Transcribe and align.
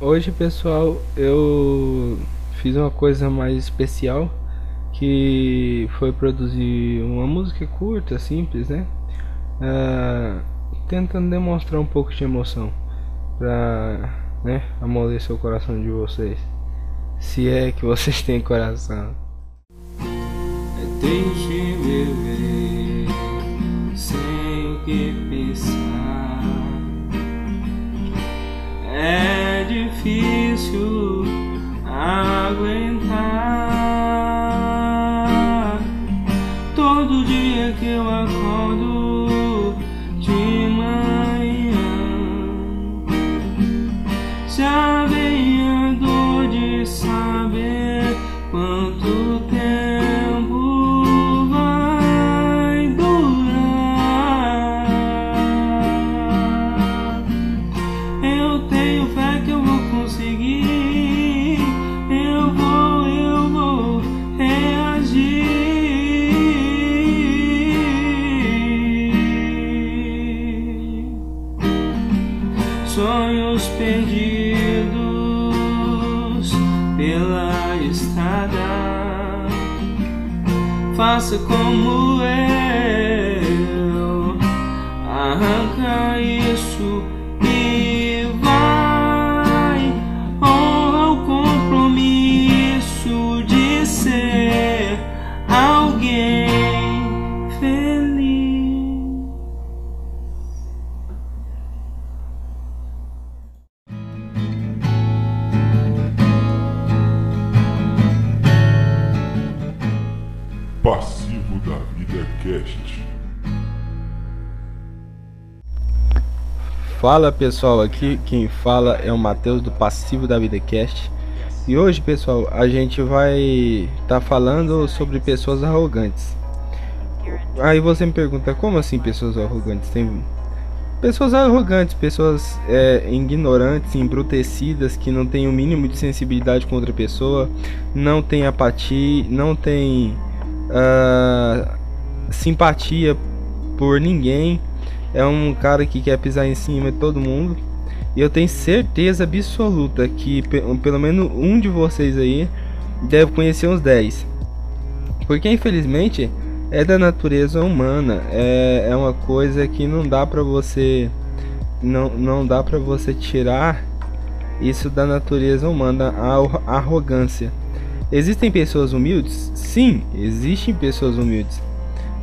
Hoje, 0.00 0.30
pessoal, 0.30 1.02
eu 1.16 2.20
fiz 2.62 2.76
uma 2.76 2.88
coisa 2.88 3.28
mais 3.28 3.56
especial 3.56 4.30
que 4.92 5.88
foi 5.98 6.12
produzir 6.12 7.02
uma 7.02 7.26
música 7.26 7.66
curta, 7.66 8.16
simples, 8.16 8.68
né? 8.68 8.86
Uh, 9.60 10.40
tentando 10.86 11.28
demonstrar 11.28 11.80
um 11.80 11.84
pouco 11.84 12.14
de 12.14 12.22
emoção 12.22 12.72
pra 13.38 14.08
né, 14.44 14.62
amolecer 14.80 15.34
o 15.34 15.38
coração 15.38 15.82
de 15.82 15.90
vocês. 15.90 16.38
Se 17.18 17.48
é 17.48 17.72
que 17.72 17.84
vocês 17.84 18.22
têm 18.22 18.40
coração. 18.40 19.16
Deixe 21.00 21.76
viver 21.76 23.08
sem 23.96 24.78
que 24.84 25.12
pensar. 25.28 26.40
É 28.84 29.37
difícil 29.98 31.24
aguentar 31.84 33.18
todo 36.76 37.24
dia 37.24 37.74
que 37.78 37.86
eu 37.86 38.08
acordo 38.08 39.74
de 40.20 40.68
manhã. 40.68 41.88
Pela 76.98 77.76
estrada. 77.76 78.58
Faça 80.96 81.38
como 81.38 82.20
eu, 82.24 84.36
arranca 85.08 86.20
isso 86.20 87.04
Fala 117.00 117.30
pessoal, 117.30 117.80
aqui 117.80 118.18
quem 118.26 118.48
fala 118.48 118.96
é 118.96 119.12
o 119.12 119.16
Matheus 119.16 119.62
do 119.62 119.70
Passivo 119.70 120.26
da 120.26 120.36
Vida 120.36 120.58
Cast. 120.58 121.08
E 121.68 121.78
hoje, 121.78 122.00
pessoal, 122.00 122.48
a 122.50 122.66
gente 122.66 123.00
vai 123.00 123.38
estar 124.02 124.20
falando 124.20 124.88
sobre 124.88 125.20
pessoas 125.20 125.62
arrogantes. 125.62 126.36
Aí 127.60 127.78
você 127.78 128.04
me 128.04 128.10
pergunta, 128.10 128.52
como 128.52 128.78
assim 128.78 128.98
pessoas 128.98 129.38
arrogantes? 129.38 129.88
Tem 129.90 130.24
pessoas 131.00 131.34
arrogantes, 131.34 131.94
pessoas 131.94 132.58
é, 132.68 133.08
ignorantes, 133.08 133.94
embrutecidas, 133.94 134.96
que 134.96 135.12
não 135.12 135.24
têm 135.24 135.46
o 135.46 135.52
mínimo 135.52 135.86
de 135.86 135.96
sensibilidade 135.96 136.66
com 136.66 136.74
outra 136.74 136.92
pessoa, 136.92 137.48
não 137.94 138.20
tem 138.20 138.44
apatia, 138.44 139.24
não 139.28 139.54
tem 139.54 140.16
ah, 140.68 141.76
simpatia 142.28 143.16
por 143.76 144.00
ninguém. 144.00 144.60
É 145.14 145.24
um 145.24 145.54
cara 145.54 145.84
que 145.86 146.00
quer 146.00 146.18
pisar 146.18 146.46
em 146.46 146.54
cima 146.54 146.90
de 146.92 146.98
todo 146.98 147.20
mundo. 147.20 147.56
E 148.16 148.20
eu 148.20 148.28
tenho 148.30 148.48
certeza 148.48 149.24
absoluta 149.24 150.06
que 150.08 150.42
pe- 150.42 150.62
pelo 150.82 150.98
menos 150.98 151.30
um 151.34 151.58
de 151.58 151.68
vocês 151.68 152.16
aí 152.18 152.48
deve 153.02 153.32
conhecer 153.32 153.68
uns 153.68 153.80
10. 153.80 154.26
Porque 155.26 155.48
infelizmente 155.48 156.30
é 156.70 156.84
da 156.84 156.98
natureza 156.98 157.62
humana. 157.62 158.22
É, 158.30 158.88
é 158.90 158.96
uma 158.96 159.12
coisa 159.12 159.66
que 159.66 159.86
não 159.86 160.02
dá 160.06 160.26
pra 160.26 160.42
você. 160.42 161.08
Não, 161.82 162.08
não 162.10 162.46
dá 162.46 162.62
pra 162.62 162.78
você 162.78 163.14
tirar 163.14 163.84
isso 164.60 164.90
da 164.90 165.06
natureza 165.06 165.68
humana, 165.68 166.08
a 166.18 166.34
arro- 166.34 166.62
arrogância. 166.66 167.52
Existem 168.10 168.50
pessoas 168.50 168.92
humildes? 168.92 169.52
Sim, 169.54 170.02
existem 170.14 170.74
pessoas 170.74 171.16
humildes. 171.16 171.62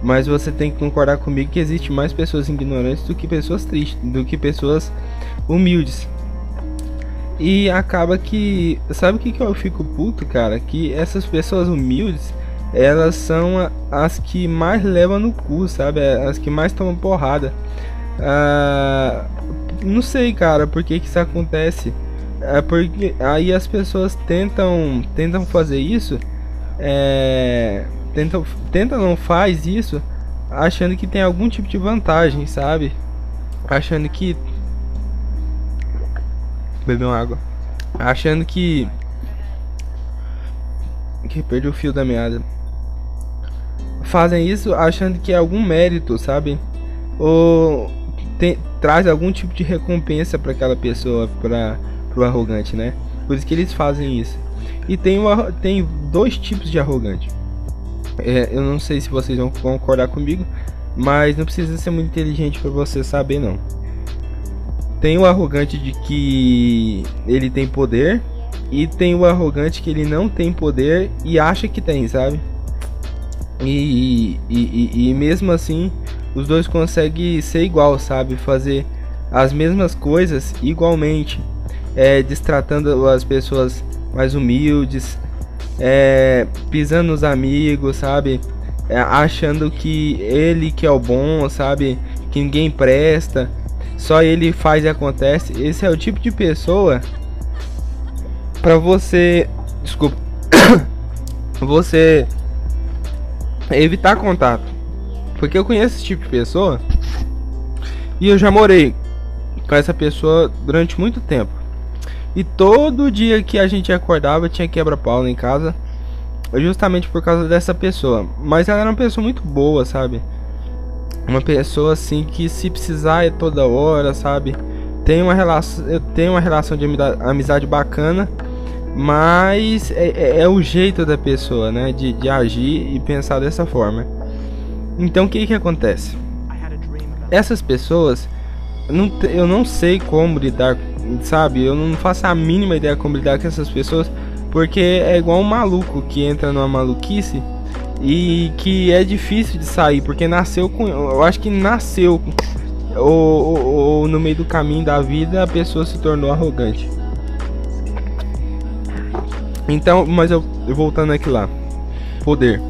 Mas 0.03 0.27
você 0.27 0.51
tem 0.51 0.69
que 0.71 0.77
concordar 0.77 1.17
comigo 1.17 1.51
que 1.51 1.59
existe 1.59 1.91
mais 1.91 2.13
pessoas 2.13 2.47
ignorantes 2.47 3.03
do 3.03 3.15
que 3.15 3.27
pessoas 3.27 3.65
tristes, 3.65 3.97
do 4.03 4.23
que 4.23 4.37
pessoas 4.37 4.91
humildes. 5.47 6.07
E 7.39 7.69
acaba 7.69 8.17
que, 8.17 8.79
sabe 8.91 9.17
o 9.17 9.21
que, 9.21 9.31
que 9.31 9.41
eu 9.41 9.53
fico 9.53 9.83
puto, 9.83 10.25
cara? 10.25 10.59
Que 10.59 10.93
essas 10.93 11.25
pessoas 11.25 11.67
humildes, 11.67 12.33
elas 12.73 13.15
são 13.15 13.69
as 13.91 14.19
que 14.19 14.47
mais 14.47 14.83
levam 14.83 15.19
no 15.19 15.31
cu, 15.31 15.67
sabe? 15.67 15.99
É 15.99 16.25
As 16.27 16.37
que 16.37 16.49
mais 16.49 16.71
tomam 16.71 16.95
porrada. 16.95 17.53
Ah, 18.19 19.25
não 19.83 20.01
sei, 20.01 20.33
cara, 20.33 20.65
por 20.65 20.83
que 20.83 20.99
que 20.99 21.07
isso 21.07 21.19
acontece? 21.19 21.93
É 22.41 22.61
porque 22.61 23.15
aí 23.19 23.51
as 23.53 23.67
pessoas 23.67 24.15
tentam 24.27 25.03
tentam 25.15 25.45
fazer 25.45 25.79
isso, 25.79 26.19
é, 26.79 27.85
tentam 28.15 28.45
tenta 28.71 28.97
não 28.97 29.15
faz 29.17 29.67
isso, 29.67 30.01
achando 30.49 30.95
que 30.95 31.05
tem 31.05 31.21
algum 31.21 31.49
tipo 31.49 31.67
de 31.67 31.77
vantagem, 31.77 32.47
sabe? 32.47 32.93
Achando 33.67 34.07
que 34.07 34.35
beber 36.87 37.05
uma 37.05 37.17
água, 37.17 37.37
achando 37.99 38.45
que 38.45 38.87
que 41.29 41.43
perdeu 41.43 41.71
o 41.71 41.73
fio 41.73 41.91
da 41.91 42.05
meada. 42.05 42.41
Fazem 44.03 44.47
isso 44.47 44.73
achando 44.73 45.19
que 45.19 45.33
é 45.33 45.35
algum 45.35 45.61
mérito, 45.61 46.17
sabe? 46.17 46.57
Ou 47.19 47.91
tem, 48.37 48.57
traz 48.79 49.07
algum 49.07 49.31
tipo 49.31 49.53
de 49.53 49.63
recompensa 49.63 50.37
para 50.37 50.51
aquela 50.51 50.75
pessoa, 50.75 51.27
para 51.41 51.77
pro 52.13 52.23
arrogante, 52.23 52.75
né? 52.75 52.93
Por 53.27 53.35
isso 53.35 53.45
que 53.45 53.53
eles 53.53 53.73
fazem 53.73 54.19
isso. 54.19 54.37
E 54.87 54.95
tem, 54.95 55.19
o 55.19 55.51
tem 55.53 55.85
dois 56.11 56.37
tipos 56.37 56.69
de 56.69 56.79
arrogante. 56.79 57.27
É, 58.19 58.49
eu 58.51 58.61
não 58.61 58.79
sei 58.79 59.01
se 59.01 59.09
vocês 59.09 59.37
vão 59.37 59.49
concordar 59.49 60.07
comigo, 60.07 60.45
mas 60.95 61.35
não 61.37 61.45
precisa 61.45 61.77
ser 61.77 61.89
muito 61.89 62.07
inteligente 62.07 62.59
para 62.59 62.69
você 62.69 63.03
saber 63.03 63.39
não. 63.39 63.57
Tem 65.01 65.17
o 65.17 65.25
arrogante 65.25 65.77
de 65.77 65.91
que 66.01 67.03
ele 67.27 67.49
tem 67.49 67.67
poder 67.67 68.21
e 68.71 68.87
tem 68.87 69.13
o 69.13 69.25
arrogante 69.25 69.81
que 69.81 69.89
ele 69.89 70.05
não 70.05 70.27
tem 70.27 70.51
poder 70.51 71.11
e 71.23 71.37
acha 71.37 71.67
que 71.67 71.81
tem, 71.81 72.07
sabe? 72.07 72.39
E, 73.61 74.39
e, 74.49 74.57
e, 74.57 75.09
e 75.09 75.13
mesmo 75.13 75.51
assim, 75.51 75.91
os 76.33 76.47
dois 76.47 76.67
conseguem 76.67 77.39
ser 77.41 77.63
igual, 77.63 77.97
sabe? 77.99 78.35
Fazer 78.35 78.85
as 79.31 79.51
mesmas 79.53 79.93
coisas 79.93 80.53
igualmente, 80.61 81.39
é, 81.95 82.21
destratando 82.21 83.07
as 83.07 83.23
pessoas 83.23 83.83
mais 84.13 84.33
humildes, 84.33 85.17
é, 85.79 86.47
pisando 86.69 87.11
nos 87.11 87.23
amigos, 87.23 87.97
sabe? 87.97 88.39
É, 88.87 88.99
achando 88.99 89.71
que 89.71 90.21
ele 90.21 90.71
que 90.71 90.85
é 90.85 90.91
o 90.91 90.99
bom, 90.99 91.49
sabe? 91.49 91.97
Que 92.31 92.39
ninguém 92.39 92.69
presta, 92.69 93.49
só 93.97 94.21
ele 94.21 94.51
faz 94.51 94.83
e 94.83 94.89
acontece. 94.89 95.53
Esse 95.61 95.85
é 95.85 95.89
o 95.89 95.97
tipo 95.97 96.19
de 96.19 96.31
pessoa 96.31 97.01
para 98.61 98.77
você, 98.77 99.49
desculpa, 99.83 100.17
você 101.59 102.27
evitar 103.71 104.15
contato. 104.15 104.63
Porque 105.37 105.57
eu 105.57 105.65
conheço 105.65 105.97
esse 105.97 106.03
tipo 106.03 106.23
de 106.23 106.29
pessoa 106.29 106.79
e 108.19 108.29
eu 108.29 108.37
já 108.37 108.49
morei 108.49 108.95
com 109.67 109.75
essa 109.75 109.93
pessoa 109.93 110.51
durante 110.65 110.99
muito 110.99 111.19
tempo. 111.19 111.51
E 112.35 112.43
todo 112.43 113.11
dia 113.11 113.41
que 113.41 113.57
a 113.57 113.67
gente 113.67 113.93
acordava 113.93 114.49
tinha 114.49 114.67
quebra-pau 114.67 115.27
em 115.27 115.35
casa, 115.35 115.73
justamente 116.55 117.07
por 117.07 117.21
causa 117.21 117.47
dessa 117.47 117.73
pessoa. 117.73 118.27
Mas 118.39 118.67
ela 118.67 118.81
era 118.81 118.89
uma 118.89 118.95
pessoa 118.95 119.23
muito 119.23 119.41
boa, 119.41 119.85
sabe? 119.85 120.21
Uma 121.27 121.41
pessoa 121.41 121.93
assim 121.93 122.23
que 122.23 122.49
se 122.49 122.69
precisar 122.69 123.25
é 123.25 123.29
toda 123.29 123.65
hora, 123.65 124.13
sabe? 124.13 124.55
tem 125.05 125.21
uma 125.21 125.35
relação, 125.35 125.87
eu 125.87 125.99
tenho 125.99 126.31
uma 126.31 126.39
relação 126.39 126.75
de 126.75 126.83
amizade, 126.83 127.21
amizade 127.21 127.67
bacana, 127.67 128.27
mas 128.95 129.91
é, 129.91 130.07
é, 130.09 130.39
é, 130.39 130.49
o 130.49 130.61
jeito 130.61 131.05
da 131.05 131.17
pessoa, 131.17 131.71
né, 131.71 131.91
de, 131.91 132.11
de 132.11 132.27
agir 132.27 132.91
e 132.93 132.99
pensar 132.99 133.39
dessa 133.39 133.65
forma. 133.67 134.05
Então 134.97 135.25
o 135.25 135.29
que 135.29 135.45
que 135.45 135.53
acontece? 135.53 136.17
Essas 137.29 137.61
pessoas, 137.61 138.27
não, 138.89 139.11
eu 139.23 139.45
não 139.45 139.63
sei 139.63 139.99
como 139.99 140.39
lidar, 140.39 140.75
sabe? 141.21 141.63
Eu 141.63 141.75
não 141.75 141.95
faço 141.95 142.25
a 142.27 142.35
mínima 142.35 142.75
ideia 142.75 142.95
como 142.95 143.17
lidar 143.17 143.39
com 143.39 143.47
essas 143.47 143.69
pessoas, 143.69 144.09
porque 144.51 144.79
é 144.79 145.17
igual 145.17 145.39
um 145.39 145.43
maluco 145.43 146.01
que 146.03 146.23
entra 146.23 146.51
numa 146.51 146.67
maluquice 146.67 147.41
e 148.01 148.51
que 148.57 148.91
é 148.91 149.03
difícil 149.03 149.59
de 149.59 149.65
sair, 149.65 150.01
porque 150.01 150.27
nasceu 150.27 150.69
com. 150.69 150.87
Eu 150.87 151.23
acho 151.23 151.39
que 151.39 151.49
nasceu 151.49 152.21
ou, 152.95 153.03
ou, 153.03 153.65
ou, 153.65 154.07
no 154.07 154.19
meio 154.19 154.35
do 154.35 154.45
caminho 154.45 154.85
da 154.85 155.01
vida 155.01 155.43
a 155.43 155.47
pessoa 155.47 155.85
se 155.85 155.97
tornou 155.99 156.31
arrogante. 156.31 156.89
Então, 159.67 160.05
mas 160.05 160.31
eu, 160.31 160.41
voltando 160.69 161.11
aqui 161.11 161.29
lá, 161.29 161.49
poder. 162.23 162.61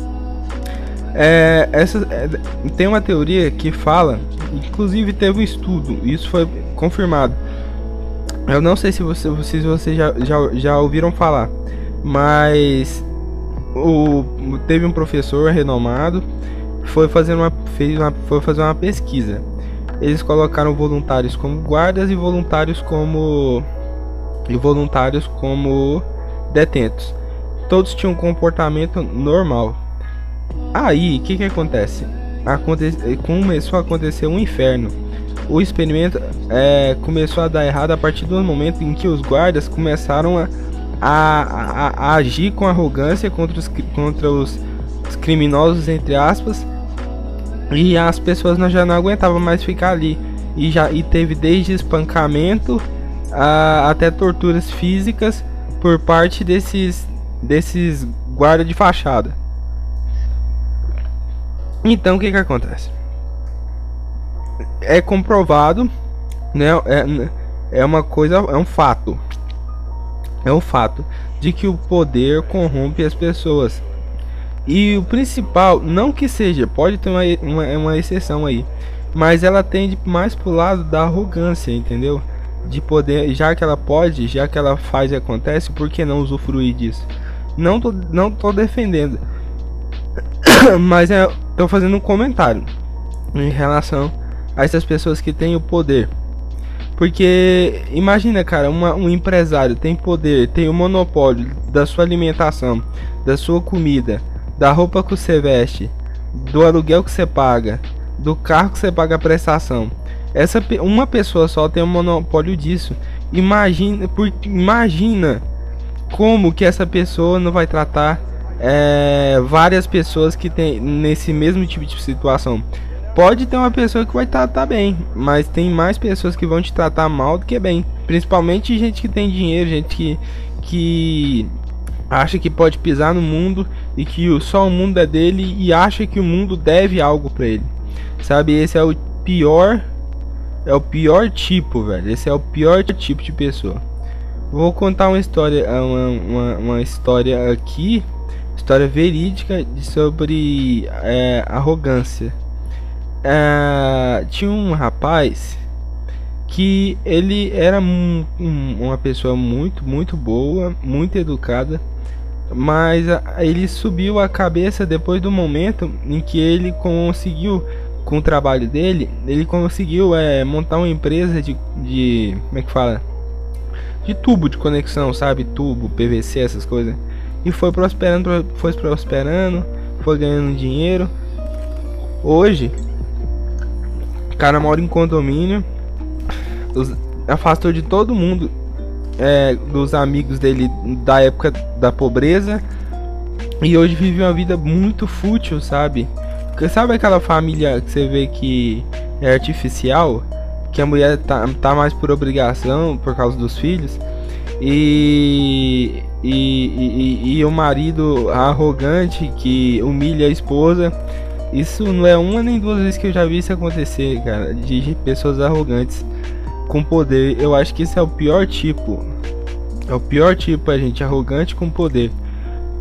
É, 1.13 1.69
essa, 1.71 2.05
é, 2.09 2.27
tem 2.75 2.87
uma 2.87 3.01
teoria 3.01 3.49
que 3.51 3.71
fala, 3.71 4.19
inclusive 4.53 5.13
teve 5.13 5.39
um 5.39 5.41
estudo, 5.41 5.99
isso 6.03 6.29
foi 6.29 6.47
confirmado. 6.75 7.33
Eu 8.47 8.61
não 8.61 8.75
sei 8.75 8.91
se, 8.91 9.01
você, 9.01 9.29
se 9.43 9.59
vocês 9.61 9.97
já, 9.97 10.13
já, 10.19 10.49
já 10.53 10.79
ouviram 10.79 11.11
falar, 11.11 11.49
mas 12.03 13.03
o, 13.75 14.23
teve 14.67 14.85
um 14.85 14.91
professor 14.91 15.51
renomado 15.51 16.23
foi 16.85 17.07
fazer 17.07 17.33
uma, 17.33 17.51
fez 17.75 17.97
uma, 17.97 18.11
foi 18.27 18.39
fazer 18.41 18.61
uma 18.61 18.75
pesquisa 18.75 19.41
eles 20.01 20.21
colocaram 20.21 20.73
voluntários 20.73 21.35
como 21.35 21.61
guardas 21.61 22.09
e 22.09 22.15
voluntários 22.15 22.81
como 22.81 23.63
e 24.47 24.55
voluntários 24.55 25.25
como 25.27 26.01
detentos. 26.53 27.13
Todos 27.69 27.95
tinham 27.95 28.13
um 28.13 28.15
comportamento 28.15 29.01
normal. 29.01 29.75
Aí, 30.73 31.17
o 31.17 31.21
que 31.21 31.37
que 31.37 31.43
acontece? 31.43 32.05
Aconte 32.45 32.91
começou 33.23 33.79
a 33.79 33.81
acontecer 33.81 34.27
um 34.27 34.37
inferno. 34.37 34.89
O 35.47 35.61
experimento 35.61 36.19
é, 36.49 36.95
começou 37.01 37.43
a 37.43 37.47
dar 37.47 37.65
errado 37.65 37.91
a 37.91 37.97
partir 37.97 38.25
do 38.25 38.43
momento 38.43 38.83
em 38.83 38.93
que 38.93 39.07
os 39.07 39.21
guardas 39.21 39.67
começaram 39.67 40.37
a, 40.37 40.47
a, 40.99 41.41
a, 41.41 41.87
a 41.87 42.15
agir 42.15 42.51
com 42.51 42.67
arrogância 42.67 43.29
contra 43.29 43.59
os, 43.59 43.67
contra 43.93 44.31
os, 44.31 44.59
os 45.07 45.15
criminosos, 45.15 45.87
entre 45.87 46.15
aspas, 46.15 46.65
e 47.71 47.97
as 47.97 48.17
pessoas 48.17 48.57
já 48.71 48.85
não 48.85 48.95
aguentavam 48.95 49.39
mais 49.39 49.63
ficar 49.63 49.91
ali. 49.91 50.17
E, 50.55 50.71
já, 50.71 50.89
e 50.89 51.03
teve 51.03 51.35
desde 51.35 51.73
espancamento 51.73 52.81
a, 53.31 53.89
até 53.89 54.09
torturas 54.09 54.71
físicas 54.71 55.43
por 55.81 55.99
parte 55.99 56.43
desses, 56.43 57.05
desses 57.43 58.07
guardas 58.35 58.67
de 58.67 58.73
fachada. 58.73 59.35
Então 61.83 62.15
o 62.15 62.19
que 62.19 62.31
que 62.31 62.37
acontece? 62.37 62.89
É 64.81 65.01
comprovado, 65.01 65.89
né? 66.53 66.69
É, 66.85 67.79
é 67.79 67.85
uma 67.85 68.03
coisa, 68.03 68.35
é 68.35 68.57
um 68.57 68.65
fato. 68.65 69.19
É 70.43 70.51
um 70.51 70.61
fato 70.61 71.03
de 71.39 71.51
que 71.51 71.67
o 71.67 71.75
poder 71.75 72.43
corrompe 72.43 73.03
as 73.03 73.13
pessoas. 73.13 73.81
E 74.67 74.97
o 74.97 75.03
principal, 75.03 75.79
não 75.79 76.11
que 76.11 76.27
seja, 76.27 76.65
pode 76.65 76.97
ter 76.97 77.09
uma, 77.09 77.21
uma, 77.41 77.63
uma 77.77 77.97
exceção 77.97 78.45
aí, 78.45 78.65
mas 79.13 79.43
ela 79.43 79.63
tende 79.63 79.97
mais 80.03 80.33
pro 80.33 80.51
lado 80.51 80.83
da 80.83 81.03
arrogância, 81.03 81.71
entendeu? 81.71 82.21
De 82.67 82.81
poder, 82.81 83.33
já 83.35 83.53
que 83.53 83.63
ela 83.63 83.77
pode, 83.77 84.27
já 84.27 84.47
que 84.47 84.57
ela 84.57 84.75
faz 84.75 85.11
e 85.11 85.15
acontece, 85.15 85.71
por 85.71 85.87
que 85.89 86.03
não 86.03 86.19
usufruir 86.19 86.73
disso? 86.73 87.05
Não 87.55 87.79
tô, 87.79 87.91
não 87.91 88.31
tô 88.31 88.51
defendendo, 88.51 89.19
mas 90.81 91.11
é, 91.11 91.27
tô 91.55 91.67
fazendo 91.67 91.95
um 91.95 91.99
comentário 91.99 92.65
em 93.35 93.49
relação 93.49 94.11
a 94.55 94.63
essas 94.63 94.85
pessoas 94.85 95.21
que 95.21 95.33
têm 95.33 95.55
o 95.55 95.61
poder. 95.61 96.09
Porque 96.95 97.83
imagina, 97.91 98.43
cara, 98.43 98.69
uma, 98.69 98.93
um 98.95 99.09
empresário 99.09 99.75
tem 99.75 99.95
poder, 99.95 100.47
tem 100.49 100.69
o 100.69 100.73
monopólio 100.73 101.51
da 101.69 101.85
sua 101.85 102.03
alimentação, 102.03 102.81
da 103.25 103.35
sua 103.35 103.61
comida 103.61 104.21
da 104.57 104.71
roupa 104.71 105.03
que 105.03 105.15
você 105.15 105.39
veste, 105.39 105.89
do 106.33 106.65
aluguel 106.65 107.03
que 107.03 107.11
você 107.11 107.25
paga, 107.25 107.79
do 108.17 108.35
carro 108.35 108.71
que 108.71 108.79
você 108.79 108.91
paga 108.91 109.15
a 109.15 109.19
prestação. 109.19 109.91
Essa 110.33 110.63
uma 110.81 111.07
pessoa 111.07 111.47
só 111.47 111.69
tem 111.69 111.81
o 111.81 111.85
um 111.85 111.89
monopólio 111.89 112.55
disso. 112.57 112.95
Imagina, 113.31 114.07
por, 114.07 114.31
imagina 114.43 115.41
como 116.11 116.53
que 116.53 116.65
essa 116.65 116.85
pessoa 116.85 117.39
não 117.39 117.51
vai 117.51 117.67
tratar 117.67 118.19
é, 118.59 119.39
várias 119.45 119.87
pessoas 119.87 120.35
que 120.35 120.49
tem 120.49 120.79
nesse 120.79 121.31
mesmo 121.33 121.65
tipo 121.65 121.85
de 121.85 122.01
situação. 122.01 122.63
Pode 123.15 123.45
ter 123.45 123.55
uma 123.55 123.71
pessoa 123.71 124.05
que 124.05 124.13
vai 124.13 124.25
tratar 124.25 124.65
bem, 124.65 124.97
mas 125.15 125.47
tem 125.47 125.69
mais 125.69 125.97
pessoas 125.97 126.35
que 126.35 126.45
vão 126.45 126.61
te 126.61 126.73
tratar 126.73 127.07
mal 127.07 127.37
do 127.37 127.45
que 127.45 127.57
bem. 127.57 127.85
Principalmente 128.05 128.77
gente 128.77 129.01
que 129.01 129.07
tem 129.07 129.29
dinheiro, 129.29 129.69
gente 129.69 129.95
que, 129.95 130.19
que 130.61 131.49
acha 132.09 132.37
que 132.37 132.49
pode 132.49 132.77
pisar 132.77 133.13
no 133.13 133.21
mundo 133.21 133.65
e 133.95 134.03
que 134.03 134.27
só 134.41 134.67
o 134.67 134.69
mundo 134.69 134.99
é 134.99 135.07
dele 135.07 135.55
e 135.57 135.71
acha 135.71 136.05
que 136.05 136.19
o 136.19 136.23
mundo 136.23 136.57
deve 136.57 136.99
algo 137.01 137.29
para 137.29 137.45
ele. 137.45 137.63
Sabe, 138.21 138.51
esse 138.51 138.77
é 138.77 138.83
o 138.83 138.93
pior 139.23 139.81
é 140.65 140.73
o 140.73 140.81
pior 140.81 141.29
tipo, 141.29 141.83
velho. 141.83 142.09
Esse 142.09 142.27
é 142.27 142.33
o 142.33 142.39
pior 142.39 142.83
tipo 142.83 143.21
de 143.21 143.31
pessoa. 143.31 143.81
Vou 144.51 144.73
contar 144.73 145.09
uma 145.09 145.19
história, 145.19 145.65
uma, 145.81 146.07
uma, 146.07 146.57
uma 146.57 146.81
história 146.81 147.51
aqui, 147.51 148.03
história 148.57 148.87
verídica 148.87 149.65
sobre 149.81 150.87
é, 151.03 151.45
arrogância. 151.47 152.33
É, 153.27 154.23
tinha 154.29 154.51
um 154.51 154.73
rapaz 154.73 155.57
que 156.47 156.95
ele 157.03 157.51
era 157.51 157.81
um, 157.81 158.23
um, 158.39 158.77
uma 158.81 158.99
pessoa 158.99 159.35
muito, 159.35 159.83
muito 159.83 160.15
boa, 160.15 160.75
muito 160.83 161.17
educada 161.17 161.81
mas 162.53 163.05
ele 163.39 163.67
subiu 163.67 164.19
a 164.19 164.29
cabeça 164.29 164.85
depois 164.85 165.21
do 165.21 165.31
momento 165.31 165.91
em 166.05 166.21
que 166.21 166.39
ele 166.39 166.71
conseguiu 166.73 167.63
com 168.03 168.19
o 168.19 168.21
trabalho 168.21 168.67
dele 168.67 169.09
ele 169.25 169.45
conseguiu 169.45 170.15
é, 170.15 170.43
montar 170.43 170.77
uma 170.77 170.87
empresa 170.87 171.41
de, 171.41 171.57
de 171.77 172.37
como 172.47 172.59
é 172.59 172.61
que 172.61 172.71
fala? 172.71 173.01
De 174.05 174.13
tubo 174.13 174.47
de 174.47 174.57
conexão 174.57 175.11
sabe? 175.11 175.43
Tubo 175.43 175.89
PVC 175.89 176.39
essas 176.39 176.65
coisas. 176.65 176.95
E 177.43 177.51
foi 177.51 177.71
prosperando 177.71 178.45
foi 178.55 178.73
prosperando 178.73 179.65
foi 180.01 180.19
ganhando 180.19 180.55
dinheiro. 180.55 181.09
Hoje 182.23 182.71
o 184.35 184.37
cara 184.37 184.59
mora 184.59 184.81
em 184.81 184.87
condomínio 184.87 185.63
afastou 187.25 187.71
de 187.71 187.81
todo 187.81 188.13
mundo 188.13 188.51
é, 189.17 189.55
dos 189.55 189.93
amigos 189.93 190.37
dele 190.37 190.69
da 191.05 191.23
época 191.23 191.51
da 191.79 191.89
pobreza 191.89 192.61
e 193.61 193.77
hoje 193.77 193.95
vive 193.95 194.21
uma 194.21 194.33
vida 194.33 194.57
muito 194.57 195.07
fútil, 195.07 195.61
sabe? 195.61 196.05
Porque 196.51 196.67
sabe 196.67 196.93
aquela 196.93 197.21
família 197.21 197.79
que 197.79 197.89
você 197.89 198.07
vê 198.07 198.27
que 198.27 198.85
é 199.21 199.33
artificial, 199.33 200.21
que 200.73 200.81
a 200.81 200.85
mulher 200.85 201.17
tá, 201.17 201.47
tá 201.61 201.73
mais 201.73 201.93
por 201.93 202.11
obrigação 202.11 202.97
por 202.97 203.15
causa 203.15 203.37
dos 203.37 203.57
filhos 203.57 203.97
e 204.61 206.03
e, 206.21 206.65
e, 207.23 207.37
e 207.37 207.45
o 207.45 207.51
marido 207.51 208.29
arrogante 208.31 209.31
que 209.37 209.81
humilha 209.83 210.27
a 210.27 210.29
esposa. 210.29 210.91
Isso 211.53 211.83
não 211.91 212.05
é 212.05 212.17
uma 212.17 212.43
nem 212.43 212.59
duas 212.59 212.79
vezes 212.79 212.97
que 212.97 213.07
eu 213.07 213.13
já 213.13 213.25
vi 213.25 213.37
isso 213.37 213.53
acontecer, 213.53 214.21
cara, 214.23 214.53
de 214.53 214.95
pessoas 215.03 215.39
arrogantes 215.39 216.05
com 216.67 216.83
poder. 216.83 217.39
Eu 217.39 217.55
acho 217.55 217.73
que 217.73 217.83
esse 217.83 217.97
é 217.97 218.01
o 218.01 218.07
pior 218.07 218.45
tipo. 218.47 219.05
É 219.87 219.93
o 219.93 219.99
pior 219.99 220.35
tipo, 220.35 220.69
a 220.71 220.77
gente, 220.77 221.03
arrogante 221.03 221.55
com 221.55 221.69
poder. 221.69 222.11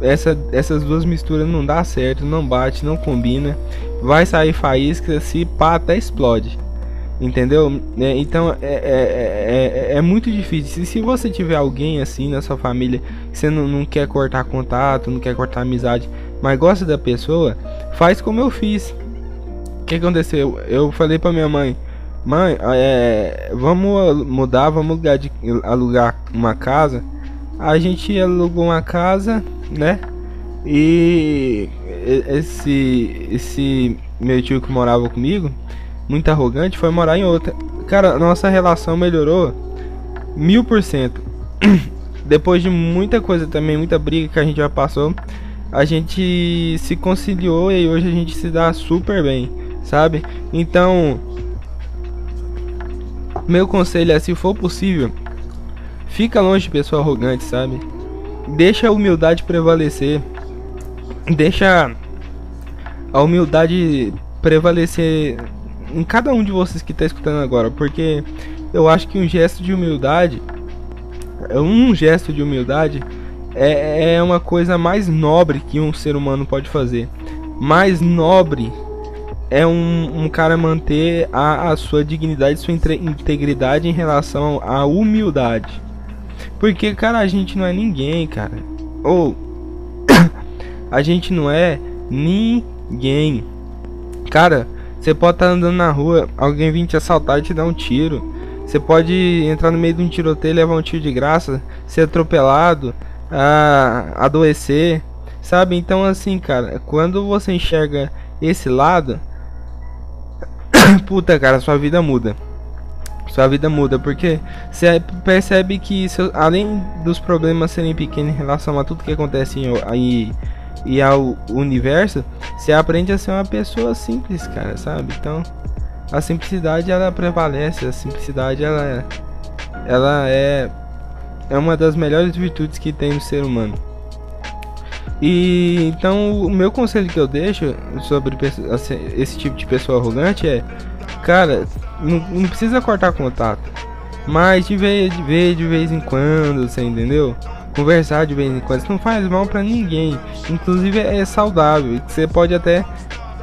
Essa, 0.00 0.36
essas 0.52 0.82
duas 0.82 1.04
misturas 1.04 1.46
não 1.46 1.64
dá 1.64 1.82
certo, 1.84 2.24
não 2.24 2.46
bate, 2.46 2.84
não 2.84 2.96
combina. 2.96 3.56
Vai 4.02 4.26
sair 4.26 4.52
faísca, 4.52 5.20
se 5.20 5.44
pá, 5.44 5.76
até 5.76 5.96
explode. 5.96 6.58
Entendeu? 7.20 7.80
É, 7.98 8.16
então 8.16 8.56
é, 8.60 8.74
é, 8.74 9.92
é, 9.92 9.96
é, 9.96 10.00
muito 10.00 10.30
difícil. 10.30 10.82
E 10.82 10.86
se 10.86 11.00
você 11.00 11.30
tiver 11.30 11.54
alguém 11.54 12.00
assim 12.00 12.28
na 12.28 12.42
sua 12.42 12.56
família 12.56 13.00
você 13.32 13.48
não, 13.48 13.68
não 13.68 13.84
quer 13.84 14.06
cortar 14.08 14.42
contato, 14.44 15.10
não 15.10 15.20
quer 15.20 15.34
cortar 15.34 15.60
amizade, 15.60 16.08
mas 16.42 16.58
gosta 16.58 16.84
da 16.84 16.98
pessoa, 16.98 17.56
faz 17.94 18.20
como 18.20 18.40
eu 18.40 18.50
fiz. 18.50 18.94
O 19.80 19.84
que 19.84 19.94
aconteceu? 19.94 20.58
Eu 20.66 20.90
falei 20.90 21.18
pra 21.18 21.32
minha 21.32 21.48
mãe: 21.48 21.76
Mãe, 22.24 22.56
é, 22.74 23.50
vamos 23.52 24.26
mudar, 24.26 24.70
vamos 24.70 24.92
alugar, 24.92 25.18
de, 25.18 25.30
alugar 25.62 26.16
uma 26.32 26.54
casa. 26.54 27.04
A 27.58 27.78
gente 27.78 28.18
alugou 28.18 28.64
uma 28.64 28.82
casa, 28.82 29.44
né? 29.70 30.00
E 30.66 31.68
esse 32.26 33.28
esse 33.30 33.98
meu 34.18 34.40
tio 34.40 34.60
que 34.60 34.72
morava 34.72 35.08
comigo, 35.10 35.50
muito 36.08 36.28
arrogante, 36.30 36.78
foi 36.78 36.90
morar 36.90 37.18
em 37.18 37.24
outra. 37.24 37.54
cara, 37.86 38.18
nossa 38.18 38.48
relação 38.48 38.96
melhorou 38.96 39.54
mil 40.36 40.64
por 40.64 40.82
cento. 40.82 41.22
Depois 42.24 42.62
de 42.62 42.70
muita 42.70 43.20
coisa 43.20 43.46
também, 43.46 43.76
muita 43.76 43.98
briga 43.98 44.28
que 44.28 44.38
a 44.38 44.44
gente 44.44 44.56
já 44.56 44.68
passou, 44.68 45.14
a 45.70 45.84
gente 45.84 46.76
se 46.78 46.96
conciliou 46.96 47.70
e 47.70 47.86
hoje 47.86 48.08
a 48.08 48.10
gente 48.10 48.34
se 48.34 48.48
dá 48.48 48.72
super 48.72 49.22
bem, 49.22 49.50
sabe? 49.82 50.22
Então, 50.52 51.20
meu 53.46 53.68
conselho 53.68 54.12
é, 54.12 54.18
se 54.18 54.34
for 54.34 54.54
possível, 54.54 55.12
fica 56.06 56.40
longe 56.40 56.64
de 56.64 56.70
pessoa 56.70 57.02
arrogante, 57.02 57.44
sabe? 57.44 57.78
Deixa 58.56 58.88
a 58.88 58.92
humildade 58.92 59.42
prevalecer. 59.42 60.20
Deixa 61.36 61.90
a 63.12 63.22
humildade 63.22 64.12
prevalecer 64.40 65.36
em 65.94 66.04
cada 66.04 66.32
um 66.32 66.42
de 66.42 66.52
vocês 66.52 66.82
que 66.82 66.92
está 66.92 67.04
escutando 67.04 67.42
agora, 67.42 67.70
porque 67.70 68.22
eu 68.72 68.88
acho 68.88 69.06
que 69.08 69.18
um 69.18 69.28
gesto 69.28 69.62
de 69.62 69.72
humildade, 69.72 70.42
um 71.54 71.94
gesto 71.94 72.32
de 72.32 72.42
humildade 72.42 73.02
é, 73.54 74.14
é 74.14 74.22
uma 74.22 74.40
coisa 74.40 74.76
mais 74.76 75.08
nobre 75.08 75.60
que 75.60 75.78
um 75.78 75.92
ser 75.92 76.16
humano 76.16 76.44
pode 76.44 76.68
fazer. 76.68 77.08
Mais 77.60 78.00
nobre 78.00 78.72
é 79.50 79.64
um, 79.66 80.24
um 80.24 80.28
cara 80.28 80.56
manter 80.56 81.28
a, 81.32 81.70
a 81.70 81.76
sua 81.76 82.04
dignidade, 82.04 82.58
sua 82.58 82.74
integridade 82.74 83.88
em 83.88 83.92
relação 83.92 84.60
à 84.62 84.84
humildade. 84.84 85.80
Porque, 86.58 86.94
cara, 86.94 87.18
a 87.18 87.26
gente 87.26 87.56
não 87.56 87.64
é 87.64 87.72
ninguém, 87.72 88.26
cara. 88.26 88.58
Ou 89.04 89.36
a 90.90 91.02
gente 91.02 91.32
não 91.32 91.50
é 91.50 91.78
ninguém. 92.10 93.44
Cara, 94.30 94.66
você 95.04 95.12
pode 95.12 95.36
estar 95.36 95.48
tá 95.48 95.52
andando 95.52 95.76
na 95.76 95.90
rua, 95.90 96.26
alguém 96.34 96.72
vir 96.72 96.86
te 96.86 96.96
assaltar 96.96 97.38
e 97.38 97.42
te 97.42 97.52
dar 97.52 97.66
um 97.66 97.74
tiro. 97.74 98.24
Você 98.66 98.80
pode 98.80 99.12
entrar 99.44 99.70
no 99.70 99.76
meio 99.76 99.92
de 99.92 100.02
um 100.02 100.08
tiroteio 100.08 100.52
e 100.52 100.56
levar 100.56 100.74
um 100.74 100.80
tiro 100.80 101.02
de 101.02 101.12
graça, 101.12 101.62
ser 101.86 102.02
atropelado, 102.02 102.94
a, 103.30 104.14
adoecer, 104.16 105.02
sabe? 105.42 105.76
Então, 105.76 106.02
assim, 106.02 106.38
cara, 106.38 106.80
quando 106.86 107.26
você 107.26 107.52
enxerga 107.52 108.10
esse 108.40 108.70
lado, 108.70 109.20
puta, 111.06 111.38
cara, 111.38 111.60
sua 111.60 111.76
vida 111.76 112.00
muda. 112.00 112.34
Sua 113.28 113.46
vida 113.46 113.68
muda, 113.68 113.98
porque 113.98 114.40
você 114.72 115.02
percebe 115.22 115.78
que, 115.78 116.08
seu, 116.08 116.30
além 116.32 116.82
dos 117.04 117.18
problemas 117.18 117.72
serem 117.72 117.94
pequenos 117.94 118.32
em 118.32 118.38
relação 118.38 118.78
a 118.78 118.84
tudo 118.84 119.04
que 119.04 119.12
acontece 119.12 119.60
aí 119.86 120.32
e 120.84 121.00
ao 121.00 121.36
universo, 121.50 122.24
você 122.56 122.72
aprende 122.72 123.12
a 123.12 123.18
ser 123.18 123.30
uma 123.30 123.44
pessoa 123.44 123.94
simples, 123.94 124.46
cara, 124.48 124.76
sabe? 124.76 125.14
Então, 125.18 125.42
a 126.12 126.20
simplicidade 126.20 126.90
ela 126.90 127.10
prevalece, 127.10 127.86
a 127.86 127.92
simplicidade 127.92 128.62
ela, 128.62 129.04
ela 129.86 130.28
é, 130.28 130.70
é 131.48 131.58
uma 131.58 131.76
das 131.76 131.96
melhores 131.96 132.36
virtudes 132.36 132.78
que 132.78 132.92
tem 132.92 133.14
no 133.14 133.20
ser 133.20 133.44
humano. 133.44 133.74
E 135.22 135.92
então 135.94 136.42
o 136.42 136.50
meu 136.50 136.70
conselho 136.70 137.08
que 137.08 137.18
eu 137.18 137.26
deixo 137.26 137.74
sobre 138.02 138.36
esse 139.16 139.38
tipo 139.38 139.56
de 139.56 139.64
pessoa 139.64 139.98
arrogante 139.98 140.46
é, 140.46 140.62
cara, 141.22 141.66
não, 142.00 142.18
não 142.28 142.48
precisa 142.48 142.80
cortar 142.80 143.12
contato, 143.12 143.62
mas 144.26 144.66
de 144.66 144.76
vez, 144.76 145.14
de 145.14 145.22
vez 145.22 145.56
de 145.56 145.66
vez 145.66 145.92
em 145.92 146.00
quando, 146.00 146.68
você 146.68 146.82
entendeu? 146.82 147.34
Conversar 147.74 148.26
de 148.26 148.34
vez 148.34 148.52
em 148.52 148.60
quando, 148.60 148.88
não 148.88 148.98
faz 148.98 149.26
mal 149.28 149.46
para 149.46 149.62
ninguém, 149.62 150.18
inclusive 150.48 150.98
é 150.98 151.24
saudável. 151.24 152.00
Você 152.06 152.26
pode 152.26 152.54
até 152.54 152.84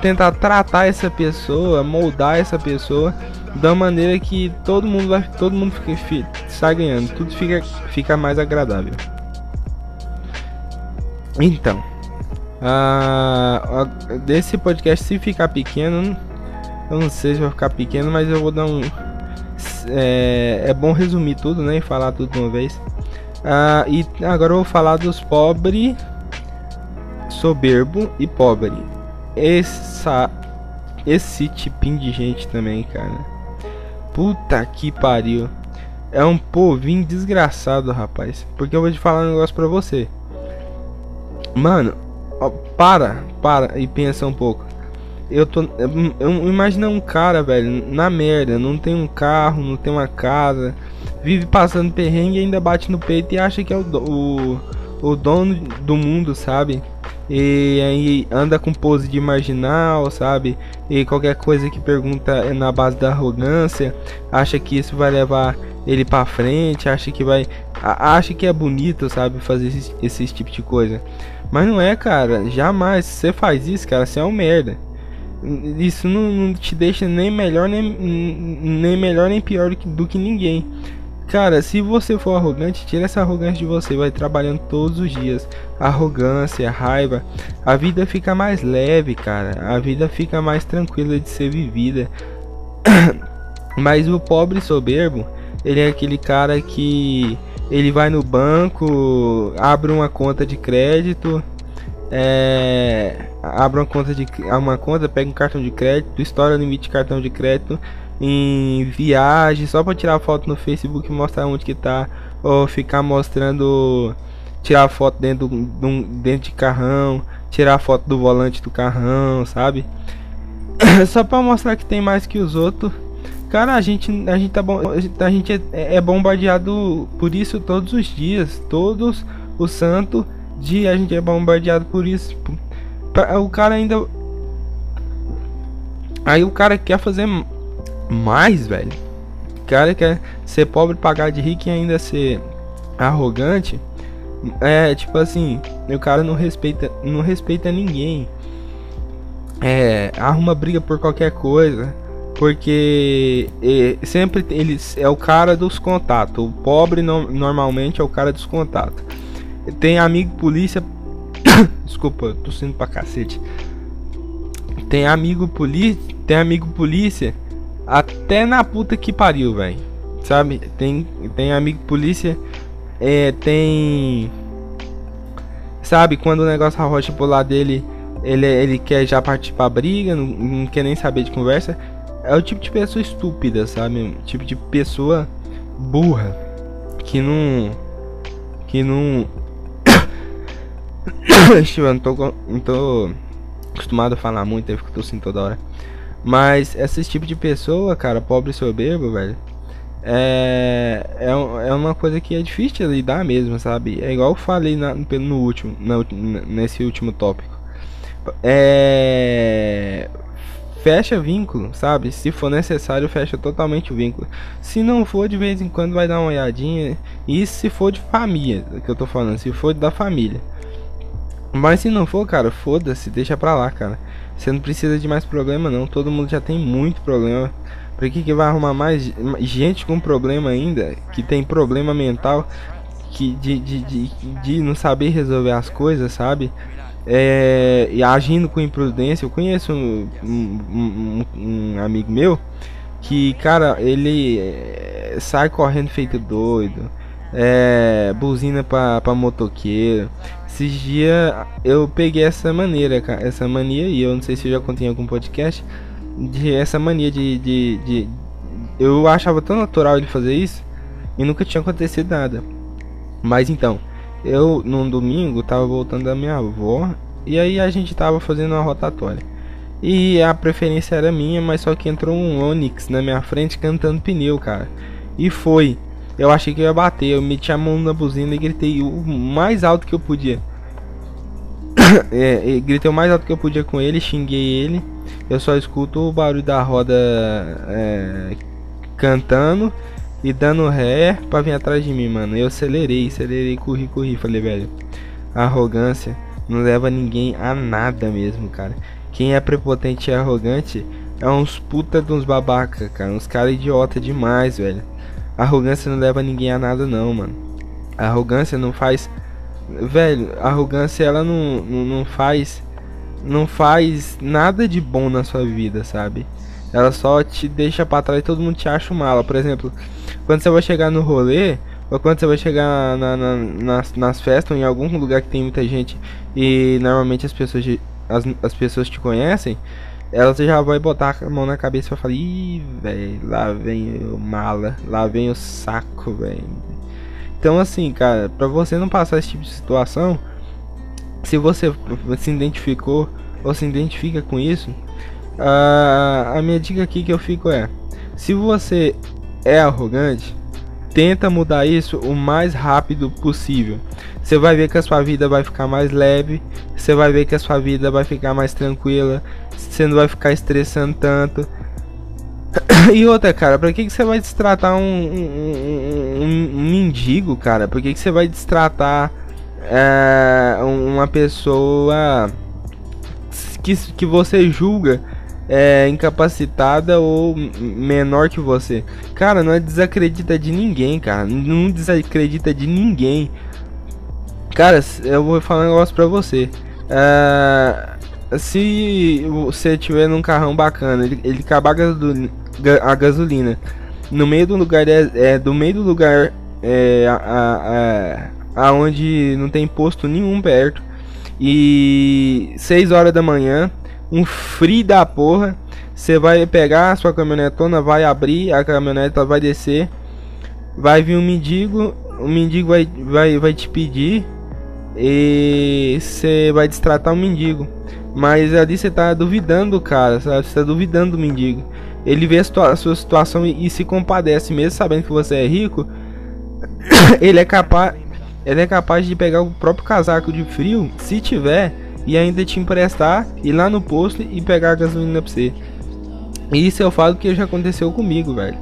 tentar 0.02 0.32
tratar 0.32 0.88
essa 0.88 1.10
pessoa, 1.10 1.84
moldar 1.84 2.38
essa 2.38 2.58
pessoa 2.58 3.14
da 3.56 3.76
maneira 3.76 4.18
que 4.20 4.52
todo 4.64 4.88
mundo 4.88 5.10
vai, 5.10 5.24
todo 5.38 5.54
mundo 5.54 5.74
fica, 6.06 6.30
sai 6.48 6.76
ganhando, 6.76 7.14
tudo 7.14 7.32
fica, 7.36 7.62
fica 7.90 8.16
mais 8.16 8.40
agradável. 8.40 8.94
Então, 11.40 11.84
uh, 12.62 14.18
desse 14.20 14.58
podcast, 14.58 15.06
se 15.06 15.20
ficar 15.20 15.48
pequeno, 15.50 16.16
eu 16.90 17.00
não 17.00 17.10
sei 17.10 17.36
se 17.36 17.42
vai 17.42 17.50
ficar 17.50 17.70
pequeno, 17.70 18.12
mas 18.12 18.30
eu 18.30 18.40
vou 18.40 18.52
dar 18.52 18.66
um. 18.66 18.82
É, 19.88 20.64
é 20.68 20.74
bom 20.74 20.92
resumir 20.92 21.36
tudo, 21.36 21.62
né? 21.62 21.78
E 21.78 21.82
falar 21.82 22.12
tudo 22.12 22.32
de 22.32 22.40
uma 22.40 22.50
vez. 22.50 22.80
Uh, 23.44 23.90
e 23.90 24.26
agora 24.26 24.54
eu 24.54 24.58
vou 24.58 24.66
falar 24.66 24.98
dos 24.98 25.20
pobre, 25.20 25.96
soberbo 27.30 28.10
e 28.20 28.28
pobre. 28.28 28.72
Essa, 29.36 30.30
esse 31.06 31.48
tipinho 31.48 31.98
de 31.98 32.12
gente 32.12 32.48
também, 32.48 32.84
cara. 32.84 33.26
Puta 34.14 34.66
que 34.66 34.92
pariu. 34.92 35.50
É 36.12 36.24
um 36.24 36.38
povinho 36.38 37.06
desgraçado, 37.06 37.92
rapaz. 37.92 38.46
Porque 38.58 38.76
eu 38.76 38.82
vou 38.82 38.92
te 38.92 39.00
falar 39.00 39.22
um 39.22 39.32
negócio 39.32 39.56
pra 39.56 39.66
você. 39.66 40.08
Mano, 41.56 41.94
ó, 42.40 42.50
para, 42.50 43.24
para 43.42 43.80
e 43.80 43.88
pensa 43.88 44.28
um 44.28 44.34
pouco. 44.34 44.66
Eu 45.30 45.46
tô. 45.46 45.62
Eu, 46.20 46.30
imagina 46.48 46.90
um 46.90 47.00
cara, 47.00 47.42
velho, 47.42 47.86
na 47.90 48.10
merda, 48.10 48.60
não 48.60 48.78
tem 48.78 48.94
um 48.94 49.08
carro, 49.08 49.64
não 49.64 49.78
tem 49.78 49.92
uma 49.92 50.08
casa, 50.08 50.76
vive 51.24 51.46
passando 51.46 51.94
perrengue 51.94 52.40
ainda 52.40 52.60
bate 52.60 52.92
no 52.92 53.00
peito 53.00 53.34
e 53.34 53.40
acha 53.40 53.64
que 53.64 53.74
é 53.74 53.78
o, 53.78 53.82
o, 53.82 54.60
o 55.02 55.16
dono 55.16 55.56
do 55.82 55.96
mundo, 55.96 56.36
sabe? 56.36 56.82
E 57.30 57.80
aí 57.82 58.28
anda 58.30 58.60
com 58.60 58.74
pose 58.74 59.08
de 59.08 59.20
marginal, 59.20 60.12
sabe? 60.12 60.58
E 60.90 61.06
qualquer 61.06 61.36
coisa 61.36 61.70
que 61.70 61.80
pergunta 61.80 62.32
é 62.32 62.54
na 62.54 62.72
base 62.72 62.98
da 62.98 63.10
arrogância, 63.10 63.96
acha 64.32 64.60
que 64.60 64.78
isso 64.78 64.96
vai 64.96 65.12
levar 65.12 65.56
ele 65.88 66.04
para 66.04 66.26
frente, 66.26 66.90
acha 66.90 67.12
que 67.12 67.24
vai 67.24 67.48
acha 67.82 68.34
que 68.34 68.46
é 68.46 68.54
bonito, 68.54 69.10
sabe, 69.10 69.40
fazer 69.40 69.68
esse, 69.68 69.96
esse 70.04 70.28
tipo 70.28 70.52
de 70.52 70.62
coisa. 70.62 71.02
Mas 71.52 71.68
não 71.68 71.82
é, 71.82 71.96
cara. 71.96 72.50
Jamais. 72.50 73.06
Se 73.06 73.14
você 73.14 73.34
faz 73.34 73.68
isso, 73.68 73.88
cara, 73.88 74.06
você 74.06 74.20
é 74.20 74.24
um 74.24 74.32
merda. 74.32 74.78
Isso 75.78 76.08
não, 76.08 76.32
não 76.32 76.54
te 76.54 76.76
deixa 76.76 77.08
nem 77.08 77.32
melhor 77.32 77.68
nem, 77.68 77.82
nem 77.82 78.96
melhor 78.96 79.28
nem 79.28 79.42
pior 79.42 79.72
do 79.72 79.76
que, 79.76 79.88
do 79.88 80.08
que 80.08 80.18
ninguém. 80.18 80.66
Cara, 81.32 81.62
se 81.62 81.80
você 81.80 82.20
for 82.20 82.36
arrogante, 82.36 82.86
tira 82.86 83.06
essa 83.06 83.22
arrogância 83.22 83.60
de 83.60 83.66
você, 83.66 83.96
vai 83.96 84.12
trabalhando 84.12 84.60
todos 84.60 85.00
os 85.00 85.10
dias. 85.10 85.48
Arrogância, 85.80 86.70
raiva, 86.70 87.24
a 87.66 87.78
vida 87.78 88.06
fica 88.06 88.36
mais 88.36 88.62
leve, 88.62 89.16
cara. 89.16 89.74
A 89.74 89.80
vida 89.80 90.10
fica 90.10 90.42
mais 90.42 90.66
tranquila 90.66 91.18
de 91.18 91.30
ser 91.30 91.50
vivida. 91.50 92.10
Mas 93.78 94.10
o 94.10 94.20
pobre 94.20 94.60
soberbo, 94.60 95.26
ele 95.64 95.80
é 95.80 95.88
aquele 95.88 96.18
cara 96.18 96.60
que 96.60 97.40
ele 97.70 97.94
vai 97.94 98.10
no 98.10 98.22
banco, 98.22 99.54
abre 99.58 99.90
uma 99.90 100.10
conta 100.10 100.46
de 100.46 100.58
crédito, 100.58 101.42
é, 102.12 103.16
abre 103.42 103.80
uma 103.80 103.86
conta 103.86 104.14
de 104.14 104.26
uma 104.44 104.78
conta, 104.78 105.08
pega 105.08 105.30
um 105.30 105.34
cartão 105.34 105.64
de 105.64 105.72
crédito, 105.72 106.22
estoura 106.22 106.56
o 106.56 106.58
limite 106.58 106.84
de 106.84 106.90
cartão 106.90 107.22
de 107.22 107.30
crédito 107.30 107.80
em 108.22 108.86
viagem 108.86 109.66
só 109.66 109.84
para 109.84 109.96
tirar 109.96 110.20
foto 110.20 110.48
no 110.48 110.56
Facebook 110.56 111.10
e 111.10 111.12
mostrar 111.12 111.48
onde 111.48 111.66
que 111.66 111.74
tá 111.74 112.08
ou 112.44 112.68
ficar 112.68 113.02
mostrando 113.02 114.16
tirar 114.62 114.88
foto 114.88 115.20
dentro 115.20 115.48
do, 115.48 116.04
dentro 116.04 116.50
de 116.50 116.52
carrão, 116.52 117.22
tirar 117.50 117.80
foto 117.80 118.08
do 118.08 118.20
volante 118.20 118.62
do 118.62 118.70
carrão, 118.70 119.46
sabe? 119.46 119.84
só 121.08 121.24
para 121.24 121.42
mostrar 121.42 121.76
que 121.76 121.86
tem 121.86 122.00
mais 122.00 122.28
que 122.28 122.38
os 122.38 122.56
outros 122.56 122.92
Cara, 123.52 123.76
a 123.76 123.82
gente, 123.82 124.10
a 124.30 124.38
gente 124.38 124.52
tá 124.52 124.62
bom, 124.62 124.80
a 125.20 125.30
gente 125.30 125.52
é, 125.74 125.96
é 125.96 126.00
bombardeado 126.00 127.10
por 127.20 127.36
isso 127.36 127.60
todos 127.60 127.92
os 127.92 128.06
dias, 128.06 128.62
todos 128.70 129.26
o 129.60 129.68
santo 129.68 130.26
dia 130.58 130.90
a 130.90 130.96
gente 130.96 131.14
é 131.14 131.20
bombardeado 131.20 131.84
por 131.84 132.08
isso. 132.08 132.34
O 133.44 133.50
cara 133.50 133.76
ainda 133.76 134.08
Aí 136.24 136.46
o 136.46 136.52
cara 136.52 136.78
quer 136.78 136.98
fazer 136.98 137.28
mais, 138.12 138.68
velho. 138.68 138.92
O 139.62 139.66
cara 139.66 139.96
quer 139.96 140.20
ser 140.46 140.66
pobre, 140.66 140.96
pagar 140.96 141.32
de 141.32 141.40
rico 141.42 141.64
e 141.68 141.72
ainda 141.72 141.98
ser 141.98 142.40
arrogante. 142.98 143.80
É, 144.60 144.94
tipo 144.96 145.18
assim, 145.18 145.62
o 145.88 146.00
cara 146.00 146.24
não 146.24 146.34
respeita, 146.34 146.92
não 147.04 147.22
respeita 147.22 147.72
ninguém. 147.72 148.28
É, 149.62 150.12
arruma 150.18 150.56
briga 150.56 150.82
por 150.82 151.00
qualquer 151.00 151.32
coisa. 151.32 151.94
Porque 152.36 153.50
é, 153.62 154.04
sempre 154.04 154.44
eles 154.50 154.98
é 154.98 155.08
o 155.08 155.16
cara 155.16 155.56
dos 155.56 155.78
contatos. 155.78 156.44
O 156.44 156.52
pobre 156.52 157.04
no, 157.04 157.32
normalmente 157.32 158.02
é 158.02 158.04
o 158.04 158.10
cara 158.10 158.34
dos 158.34 158.46
contatos. 158.46 159.04
Tem 159.80 160.00
amigo 160.00 160.36
polícia. 160.38 160.84
Desculpa, 161.86 162.36
tô 162.44 162.52
sendo 162.52 162.74
pra 162.74 162.88
cacete. 162.88 163.40
Tem 164.90 165.06
amigo 165.06 165.48
polícia. 165.48 166.02
Tem 166.26 166.38
amigo 166.38 166.68
polícia. 166.70 167.36
Até 167.92 168.46
na 168.46 168.64
puta 168.64 168.96
que 168.96 169.12
pariu, 169.12 169.54
velho. 169.54 169.78
Sabe? 170.24 170.60
Tem, 170.78 171.06
tem 171.36 171.52
amigo 171.52 171.80
polícia. 171.86 172.38
É, 173.00 173.34
tem. 173.34 174.32
Sabe, 175.84 176.16
quando 176.16 176.40
o 176.40 176.46
negócio 176.46 176.82
arrocha 176.82 177.12
pro 177.12 177.26
lado 177.26 177.50
dele, 177.50 177.84
ele, 178.24 178.46
ele 178.46 178.80
quer 178.80 179.06
já 179.06 179.22
partir 179.22 179.52
pra 179.52 179.68
briga, 179.68 180.16
não, 180.16 180.26
não 180.26 180.68
quer 180.68 180.84
nem 180.84 180.96
saber 180.96 181.24
de 181.24 181.32
conversa 181.32 181.78
é 182.24 182.36
o 182.36 182.42
tipo 182.42 182.62
de 182.62 182.72
pessoa 182.72 183.02
estúpida, 183.02 183.66
sabe? 183.66 184.16
Tipo 184.26 184.46
de 184.46 184.56
pessoa 184.56 185.28
burra 185.78 186.36
que 187.04 187.20
não 187.22 187.72
que 188.68 188.84
não 188.84 189.28
eu 191.78 191.94
não 191.94 192.00
tô, 192.00 192.34
não 192.48 192.60
tô 192.60 193.12
acostumado 193.74 194.14
a 194.14 194.18
falar 194.18 194.46
muito, 194.46 194.70
eu 194.70 194.78
fico 194.78 194.92
tossindo 194.92 195.24
toda 195.24 195.42
hora. 195.42 195.60
Mas 196.24 196.76
esse 196.76 197.04
tipo 197.04 197.26
de 197.26 197.36
pessoa, 197.36 197.96
cara, 197.96 198.22
pobre 198.22 198.52
e 198.52 198.54
soberbo, 198.54 199.12
velho, 199.12 199.36
é, 200.04 201.06
é, 201.20 201.30
é 201.30 201.74
uma 201.74 201.94
coisa 201.94 202.20
que 202.20 202.36
é 202.36 202.42
difícil 202.42 202.88
de 202.88 202.96
lidar 202.96 203.24
mesmo, 203.24 203.60
sabe? 203.60 204.02
É 204.04 204.12
igual 204.12 204.32
eu 204.32 204.36
falei 204.36 204.76
na, 204.76 204.94
no 204.96 205.38
último, 205.38 205.76
na, 205.80 206.04
nesse 206.48 206.84
último 206.84 207.12
tópico. 207.12 207.60
É, 208.44 210.10
fecha 210.84 211.20
vínculo, 211.20 211.72
sabe? 211.74 212.12
Se 212.12 212.32
for 212.32 212.50
necessário, 212.50 213.08
fecha 213.10 213.38
totalmente 213.38 213.94
o 213.94 213.96
vínculo. 213.96 214.28
Se 214.62 214.84
não 214.84 215.06
for, 215.06 215.28
de 215.30 215.38
vez 215.38 215.62
em 215.62 215.70
quando 215.70 215.94
vai 215.94 216.08
dar 216.08 216.20
uma 216.20 216.30
olhadinha. 216.30 216.98
E 217.28 217.46
se 217.46 217.70
for 217.70 217.92
de 217.92 218.02
família, 218.12 218.66
que 218.84 218.90
eu 218.90 218.96
tô 218.96 219.06
falando, 219.06 219.38
se 219.38 219.52
for 219.52 219.74
da 219.74 219.92
família. 219.92 220.42
Mas 221.54 221.82
se 221.82 221.90
não 221.90 222.06
for, 222.06 222.26
cara, 222.26 222.50
foda-se, 222.50 223.10
deixa 223.10 223.36
pra 223.36 223.56
lá, 223.56 223.70
cara. 223.70 224.00
Você 224.42 224.52
não 224.52 224.60
precisa 224.60 224.98
de 224.98 225.08
mais 225.08 225.24
problema, 225.24 225.70
não. 225.70 225.86
Todo 225.86 226.10
mundo 226.10 226.30
já 226.30 226.42
tem 226.42 226.58
muito 226.58 227.02
problema. 227.02 227.52
Pra 227.96 228.10
que, 228.10 228.24
que 228.24 228.34
vai 228.34 228.48
arrumar 228.48 228.74
mais 228.74 229.14
gente 229.40 229.86
com 229.86 230.00
problema 230.00 230.50
ainda? 230.50 230.96
Que 231.14 231.22
tem 231.22 231.44
problema 231.44 231.94
mental 231.94 232.48
que 233.12 233.36
de, 233.36 233.60
de, 233.60 233.80
de, 233.82 234.08
de 234.42 234.62
não 234.62 234.74
saber 234.74 235.10
resolver 235.10 235.52
as 235.52 235.70
coisas, 235.70 236.12
sabe? 236.14 236.52
é, 237.06 237.90
e 237.92 238.04
agindo 238.04 238.48
com 238.50 238.60
imprudência. 238.60 239.26
Eu 239.26 239.30
conheço 239.30 239.74
um, 239.74 240.08
um, 240.24 240.60
um, 240.70 241.26
um 241.36 241.80
amigo 241.80 242.12
meu 242.12 242.40
que, 243.02 243.34
cara, 243.36 243.78
ele 243.80 244.40
é, 244.40 245.18
sai 245.20 245.50
correndo 245.50 245.90
feito 245.90 246.20
doido, 246.20 246.90
é, 247.34 248.14
buzina 248.20 248.64
pra 248.64 249.02
motoqueiro. 249.16 250.10
Esses 250.48 250.72
dias 250.72 251.34
eu 251.64 251.88
peguei 251.88 252.24
essa 252.24 252.52
maneira, 252.52 253.02
essa 253.22 253.48
mania, 253.48 253.88
e 253.88 254.02
eu 254.02 254.14
não 254.14 254.22
sei 254.22 254.36
se 254.36 254.48
eu 254.48 254.54
já 254.54 254.60
contei 254.60 254.86
em 254.86 254.90
algum 254.90 255.08
podcast, 255.08 255.64
de 256.18 256.54
essa 256.54 256.78
mania 256.78 257.10
de, 257.10 257.38
de, 257.40 257.78
de 257.86 258.08
eu 258.80 259.08
achava 259.08 259.42
tão 259.42 259.56
natural 259.56 259.98
ele 259.98 260.08
fazer 260.08 260.34
isso 260.34 260.64
e 261.18 261.24
nunca 261.24 261.46
tinha 261.46 261.62
acontecido 261.62 262.10
nada. 262.10 262.44
Mas 263.22 263.50
então, 263.50 263.80
eu 264.26 264.62
num 264.66 264.90
domingo 264.90 265.44
tava 265.44 265.66
voltando 265.66 266.04
da 266.04 266.16
minha 266.16 266.38
avó 266.38 266.90
e 267.26 267.40
aí 267.40 267.60
a 267.60 267.70
gente 267.70 267.96
tava 267.96 268.20
fazendo 268.20 268.54
uma 268.54 268.62
rotatória. 268.62 269.24
E 269.82 270.22
a 270.22 270.34
preferência 270.34 270.96
era 270.96 271.12
minha, 271.12 271.42
mas 271.42 271.62
só 271.62 271.76
que 271.76 271.90
entrou 271.90 272.16
um 272.16 272.44
Onix 272.44 272.88
na 272.88 273.02
minha 273.02 273.22
frente 273.22 273.58
cantando 273.58 274.02
pneu, 274.02 274.38
cara. 274.38 274.70
E 275.18 275.30
foi. 275.30 275.78
Eu 276.18 276.30
achei 276.30 276.54
que 276.54 276.62
ia 276.62 276.74
bater, 276.74 277.08
eu 277.08 277.22
meti 277.22 277.52
a 277.52 277.58
mão 277.58 277.80
na 277.80 277.94
buzina 277.94 278.36
e 278.36 278.38
gritei 278.38 278.82
o 278.82 279.04
mais 279.06 279.64
alto 279.64 279.88
que 279.88 279.94
eu 279.94 280.00
podia. 280.00 280.40
é, 282.12 282.60
gritei 282.60 282.90
o 282.90 282.94
mais 282.94 283.12
alto 283.12 283.26
que 283.26 283.32
eu 283.32 283.38
podia 283.38 283.64
com 283.64 283.80
ele, 283.80 284.00
xinguei 284.00 284.64
ele. 284.64 284.84
Eu 285.30 285.40
só 285.40 285.56
escuto 285.56 286.00
o 286.00 286.12
barulho 286.12 286.44
da 286.44 286.62
roda 286.62 286.94
é, 287.70 288.36
cantando 288.98 289.72
e 290.24 290.32
dando 290.32 290.68
ré 290.70 291.18
pra 291.30 291.42
vir 291.42 291.54
atrás 291.54 291.84
de 291.84 291.92
mim, 291.92 292.10
mano. 292.10 292.38
Eu 292.38 292.48
acelerei, 292.48 293.08
acelerei, 293.08 293.58
corri, 293.58 293.88
corri. 293.88 294.16
Falei, 294.16 294.42
velho, 294.42 294.70
arrogância 295.34 296.16
não 296.48 296.64
leva 296.64 296.90
ninguém 296.90 297.36
a 297.40 297.56
nada 297.56 298.10
mesmo, 298.10 298.50
cara. 298.50 298.76
Quem 299.12 299.36
é 299.36 299.40
prepotente 299.40 300.12
e 300.12 300.14
arrogante 300.14 300.86
é 301.20 301.30
uns 301.30 301.60
puta 301.60 302.02
de 302.02 302.12
uns 302.12 302.26
babaca, 302.26 302.90
cara. 302.90 303.12
Uns 303.12 303.26
cara 303.26 303.52
idiota 303.52 304.00
demais, 304.00 304.58
velho. 304.58 304.82
Arrogância 305.42 305.92
não 305.92 305.98
leva 305.98 306.22
ninguém 306.22 306.52
a 306.52 306.60
nada, 306.60 306.86
não, 306.86 307.12
mano. 307.16 307.34
Arrogância 307.98 308.60
não 308.60 308.72
faz. 308.72 309.10
Velho, 309.68 310.30
arrogância 310.40 311.04
ela 311.04 311.24
não, 311.24 311.64
não, 311.64 311.84
não 311.84 312.06
faz. 312.06 312.62
Não 313.24 313.48
faz 313.48 314.20
nada 314.22 314.68
de 314.68 314.80
bom 314.80 315.10
na 315.10 315.24
sua 315.24 315.44
vida, 315.44 315.84
sabe? 315.84 316.28
Ela 316.72 316.92
só 316.92 317.24
te 317.24 317.48
deixa 317.48 317.84
pra 317.84 318.04
trás 318.04 318.20
e 318.20 318.24
todo 318.24 318.40
mundo 318.40 318.56
te 318.56 318.70
acha 318.70 318.94
mala. 318.94 319.24
Por 319.24 319.36
exemplo, 319.36 319.74
quando 320.28 320.44
você 320.44 320.50
vai 320.52 320.62
chegar 320.62 320.92
no 320.92 321.02
rolê, 321.02 321.58
ou 321.90 322.00
quando 322.00 322.20
você 322.20 322.28
vai 322.28 322.38
chegar 322.38 322.96
na, 323.00 323.18
na, 323.18 323.36
nas, 323.36 323.96
nas 323.96 324.22
festas 324.22 324.52
ou 324.52 324.58
em 324.58 324.64
algum 324.64 324.96
lugar 324.96 325.24
que 325.24 325.28
tem 325.28 325.42
muita 325.42 325.64
gente 325.68 325.98
e 326.36 326.78
normalmente 326.84 327.26
as 327.26 327.34
pessoas, 327.34 327.66
as, 328.08 328.26
as 328.44 328.54
pessoas 328.54 328.88
te 328.88 329.00
conhecem, 329.00 329.58
elas 330.12 330.38
já 330.38 330.62
vai 330.62 330.78
botar 330.78 331.18
a 331.22 331.30
mão 331.30 331.46
na 331.46 331.58
cabeça 331.58 331.88
e 331.88 331.90
vai 331.90 332.00
falar, 332.00 332.14
ih, 332.14 332.64
velho, 332.82 333.20
lá 333.24 333.54
vem 333.54 333.98
o 334.12 334.18
mala, 334.18 334.76
lá 334.88 335.08
vem 335.08 335.30
o 335.30 335.36
saco, 335.36 336.14
velho. 336.14 336.44
Então 337.40 337.60
assim, 337.60 337.92
cara, 337.92 338.30
pra 338.30 338.48
você 338.48 338.78
não 338.78 338.90
passar 338.90 339.18
esse 339.18 339.30
tipo 339.30 339.44
de 339.44 339.50
situação, 339.50 340.20
se 341.24 341.38
você 341.38 341.74
se 342.18 342.32
identificou 342.32 343.10
ou 343.44 343.54
se 343.54 343.66
identifica 343.66 344.22
com 344.22 344.40
isso, 344.40 344.70
a, 345.40 346.34
a 346.36 346.42
minha 346.42 346.60
dica 346.60 346.84
aqui 346.84 347.04
que 347.04 347.14
eu 347.14 347.20
fico 347.20 347.50
é: 347.50 347.70
se 348.16 348.34
você 348.34 348.96
é 349.46 349.60
arrogante, 349.60 350.36
tenta 350.94 351.30
mudar 351.30 351.66
isso 351.66 351.98
o 351.98 352.16
mais 352.16 352.54
rápido 352.54 353.10
possível. 353.10 353.80
Você 354.24 354.38
vai 354.38 354.56
ver 354.56 354.70
que 354.70 354.78
a 354.78 354.82
sua 354.82 355.02
vida 355.02 355.28
vai 355.28 355.44
ficar 355.44 355.68
mais 355.68 355.92
leve, 355.92 356.42
você 356.76 356.94
vai 356.94 357.12
ver 357.12 357.26
que 357.26 357.36
a 357.36 357.40
sua 357.40 357.60
vida 357.60 357.90
vai 357.90 358.04
ficar 358.04 358.34
mais 358.34 358.54
tranquila, 358.54 359.24
você 359.56 359.88
não 359.88 359.96
vai 359.96 360.08
ficar 360.08 360.32
estressando 360.32 360.96
tanto. 360.96 361.48
E 362.94 363.06
outra, 363.06 363.32
cara, 363.32 363.60
pra 363.60 363.72
que, 363.72 363.86
que 363.86 363.92
você 363.92 364.04
vai 364.04 364.20
destratar 364.20 364.76
um, 364.76 364.82
um, 364.82 366.24
um, 366.24 366.52
um 366.56 366.62
mendigo, 366.72 367.36
cara? 367.36 367.68
Por 367.68 367.80
que, 367.80 367.94
que 367.94 368.00
você 368.00 368.10
vai 368.10 368.28
destratar 368.28 369.12
é, 369.64 370.58
uma 370.64 371.08
pessoa 371.08 372.32
que, 373.62 373.76
que 373.76 374.06
você 374.06 374.50
julga 374.50 375.00
é, 375.54 375.86
incapacitada 375.90 376.98
ou 377.02 377.36
menor 377.36 378.30
que 378.30 378.40
você. 378.40 378.86
Cara, 379.14 379.44
não 379.44 379.60
desacredita 379.60 380.40
de 380.40 380.50
ninguém, 380.50 380.98
cara. 380.98 381.26
Não 381.26 381.70
desacredita 381.70 382.54
de 382.54 382.66
ninguém. 382.66 383.30
Cara, 384.56 384.80
eu 385.04 385.22
vou 385.22 385.42
falar 385.42 385.64
um 385.64 385.70
negócio 385.72 385.94
pra 385.94 386.06
você. 386.06 386.50
É, 386.90 387.90
se 388.40 389.26
você 389.30 389.78
tiver 389.78 390.08
num 390.08 390.22
carrão 390.22 390.56
bacana, 390.56 391.04
ele, 391.04 391.20
ele 391.22 391.40
acabar 391.40 391.76
a 392.82 392.96
gasolina 392.96 393.58
no 394.10 394.26
meio 394.26 394.48
do 394.48 394.56
lugar 394.56 394.88
é, 394.88 395.10
é 395.16 395.40
do 395.40 395.54
meio 395.54 395.76
do 395.76 395.82
lugar 395.82 396.34
é, 396.62 397.08
a, 397.10 398.30
a, 398.56 398.68
aonde 398.68 399.36
não 399.38 399.50
tem 399.50 399.66
posto 399.66 400.08
nenhum 400.08 400.42
perto 400.42 400.82
e 401.40 402.54
6 402.58 402.92
horas 402.92 403.14
da 403.14 403.22
manhã 403.22 403.72
um 404.12 404.26
frio 404.26 404.84
da 404.84 405.06
porra. 405.06 405.56
Você 405.96 406.18
vai 406.18 406.46
pegar 406.46 406.92
a 406.92 406.96
sua 406.96 407.14
caminhonetona, 407.14 407.82
vai 407.82 408.04
abrir, 408.04 408.52
a 408.52 408.64
caminhoneta 408.64 409.24
vai 409.24 409.40
descer. 409.40 409.90
Vai 410.78 411.02
vir 411.04 411.16
um 411.16 411.22
mendigo, 411.22 411.94
o 412.20 412.28
mendigo 412.28 412.70
vai, 412.70 412.86
vai, 412.86 413.38
vai 413.38 413.54
te 413.54 413.68
pedir 413.68 414.26
e 414.96 415.98
você 416.00 416.52
vai 416.54 416.68
destratar 416.68 417.14
o 417.14 417.18
mendigo. 417.18 417.68
Mas 418.16 418.54
ali 418.54 418.78
você 418.78 418.90
tá 418.90 419.14
duvidando, 419.14 419.80
cara? 419.80 420.20
Você 420.20 420.54
tá 420.54 420.64
duvidando 420.64 421.12
do 421.12 421.18
mendigo. 421.18 421.64
Ele 422.06 422.28
vê 422.28 422.40
a, 422.40 422.44
situa 422.44 422.72
a 422.72 422.76
sua 422.76 422.96
situação 422.96 423.46
e, 423.46 423.66
e, 423.66 423.70
se 423.70 423.86
compadece, 423.86 424.54
mesmo 424.54 424.72
sabendo 424.72 425.04
que 425.04 425.12
você 425.12 425.36
é 425.36 425.48
rico. 425.48 425.88
ele 427.22 427.40
é 427.40 427.46
capaz, 427.46 427.96
ele 428.46 428.62
é 428.62 428.68
capaz 428.68 429.06
de 429.06 429.16
pegar 429.16 429.42
o 429.42 429.52
próprio 429.52 429.86
casaco 429.86 430.32
de 430.32 430.44
frio, 430.44 430.90
se 430.98 431.22
tiver, 431.22 431.74
e 432.06 432.18
ainda 432.18 432.44
te 432.44 432.60
emprestar, 432.60 433.28
ir 433.44 433.52
lá 433.52 433.70
no 433.70 433.82
posto 433.82 434.22
e 434.22 434.42
pegar 434.42 434.72
a 434.72 434.76
gasolina 434.76 435.22
pra 435.22 435.32
você. 435.32 435.54
Isso 436.52 436.84
eu 436.84 436.92
falo 436.92 437.16
que 437.16 437.34
já 437.34 437.46
aconteceu 437.46 437.92
comigo, 437.92 438.34
velho. 438.34 438.58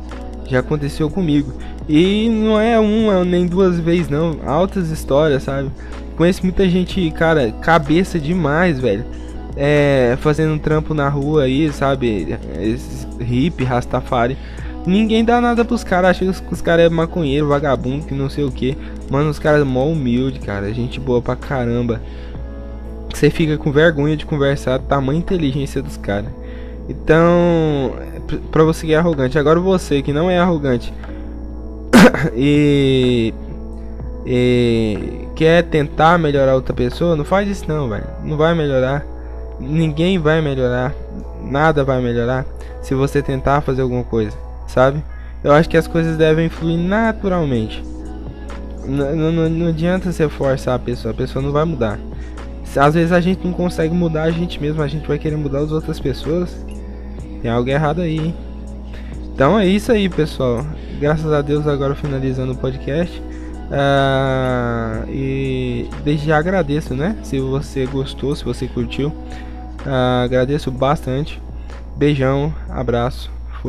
Já 0.47 0.59
aconteceu 0.59 1.09
comigo. 1.09 1.53
E 1.87 2.29
não 2.29 2.59
é 2.59 2.79
uma 2.79 3.25
nem 3.25 3.47
duas 3.47 3.79
vezes, 3.79 4.09
não. 4.09 4.37
Altas 4.45 4.89
histórias, 4.89 5.43
sabe? 5.43 5.71
Conheço 6.15 6.43
muita 6.43 6.67
gente, 6.69 7.09
cara, 7.11 7.51
cabeça 7.51 8.19
demais, 8.19 8.79
velho. 8.79 9.05
É, 9.55 10.17
fazendo 10.21 10.53
um 10.53 10.59
trampo 10.59 10.93
na 10.93 11.09
rua 11.09 11.43
aí, 11.43 11.71
sabe? 11.71 12.37
Esses 12.59 13.07
hip, 13.19 13.63
rastafari. 13.63 14.37
Ninguém 14.85 15.25
dá 15.25 15.41
nada 15.41 15.65
pros 15.65 15.83
caras, 15.83 16.11
acha 16.11 16.25
que 16.25 16.53
os 16.53 16.61
caras 16.61 16.85
é 16.85 16.89
maconheiro, 16.89 17.47
vagabundo, 17.47 18.05
que 18.05 18.13
não 18.13 18.29
sei 18.29 18.43
o 18.43 18.51
que. 18.51 18.77
Mano, 19.09 19.29
os 19.29 19.39
caras 19.39 19.65
mó 19.65 19.85
humilde, 19.85 20.39
cara. 20.39 20.71
Gente 20.73 20.99
boa 20.99 21.21
pra 21.21 21.35
caramba. 21.35 22.01
Você 23.19 23.29
fica 23.29 23.57
com 23.57 23.69
vergonha 23.69 24.15
de 24.15 24.25
conversar, 24.25 24.79
tamanha 24.79 25.19
inteligência 25.19 25.81
dos 25.81 25.97
caras. 25.97 26.29
Então, 26.87 27.93
pra 28.49 28.63
você 28.63 28.87
que 28.87 28.93
é 28.93 28.95
arrogante. 28.95 29.37
Agora 29.37 29.59
você 29.59 30.01
que 30.01 30.13
não 30.13 30.31
é 30.31 30.39
arrogante 30.39 30.93
e, 32.33 33.33
e 34.25 35.27
quer 35.35 35.63
tentar 35.63 36.17
melhorar 36.17 36.55
outra 36.55 36.73
pessoa, 36.73 37.17
não 37.17 37.25
faz 37.25 37.49
isso 37.49 37.65
não, 37.67 37.89
velho. 37.89 38.07
Não 38.23 38.37
vai 38.37 38.55
melhorar. 38.55 39.05
Ninguém 39.59 40.17
vai 40.17 40.39
melhorar. 40.41 40.95
nada 41.43 41.83
vai 41.83 42.01
melhorar 42.01 42.45
se 42.81 42.95
você 42.95 43.21
tentar 43.21 43.59
fazer 43.59 43.81
alguma 43.81 44.05
coisa, 44.05 44.37
sabe? 44.65 45.03
Eu 45.43 45.51
acho 45.51 45.67
que 45.67 45.75
as 45.75 45.87
coisas 45.87 46.15
devem 46.15 46.47
fluir 46.47 46.79
naturalmente. 46.79 47.83
Não, 48.85 49.13
não, 49.13 49.49
não 49.49 49.67
adianta 49.67 50.09
você 50.09 50.29
forçar 50.29 50.75
a 50.75 50.79
pessoa, 50.79 51.13
a 51.13 51.17
pessoa 51.17 51.43
não 51.43 51.51
vai 51.51 51.65
mudar. 51.65 51.99
Às 52.77 52.93
vezes 52.93 53.11
a 53.11 53.19
gente 53.19 53.45
não 53.45 53.53
consegue 53.53 53.93
mudar 53.93 54.23
a 54.23 54.31
gente 54.31 54.61
mesmo, 54.61 54.81
a 54.81 54.87
gente 54.87 55.07
vai 55.07 55.17
querer 55.17 55.37
mudar 55.37 55.59
as 55.59 55.71
outras 55.71 55.99
pessoas. 55.99 56.65
Tem 57.41 57.49
algo 57.49 57.69
errado 57.69 58.01
aí, 58.01 58.17
hein? 58.17 58.35
Então 59.33 59.57
é 59.57 59.65
isso 59.65 59.91
aí, 59.91 60.09
pessoal. 60.09 60.65
Graças 60.99 61.31
a 61.31 61.41
Deus, 61.41 61.65
agora 61.65 61.95
finalizando 61.95 62.51
o 62.51 62.57
podcast. 62.57 63.21
Uh, 63.69 65.09
e 65.09 65.87
desde 66.03 66.27
já 66.27 66.37
agradeço, 66.37 66.93
né? 66.95 67.15
Se 67.23 67.39
você 67.39 67.85
gostou, 67.85 68.35
se 68.35 68.43
você 68.43 68.67
curtiu, 68.67 69.09
uh, 69.09 70.23
agradeço 70.25 70.69
bastante. 70.69 71.41
Beijão, 71.95 72.53
abraço. 72.69 73.38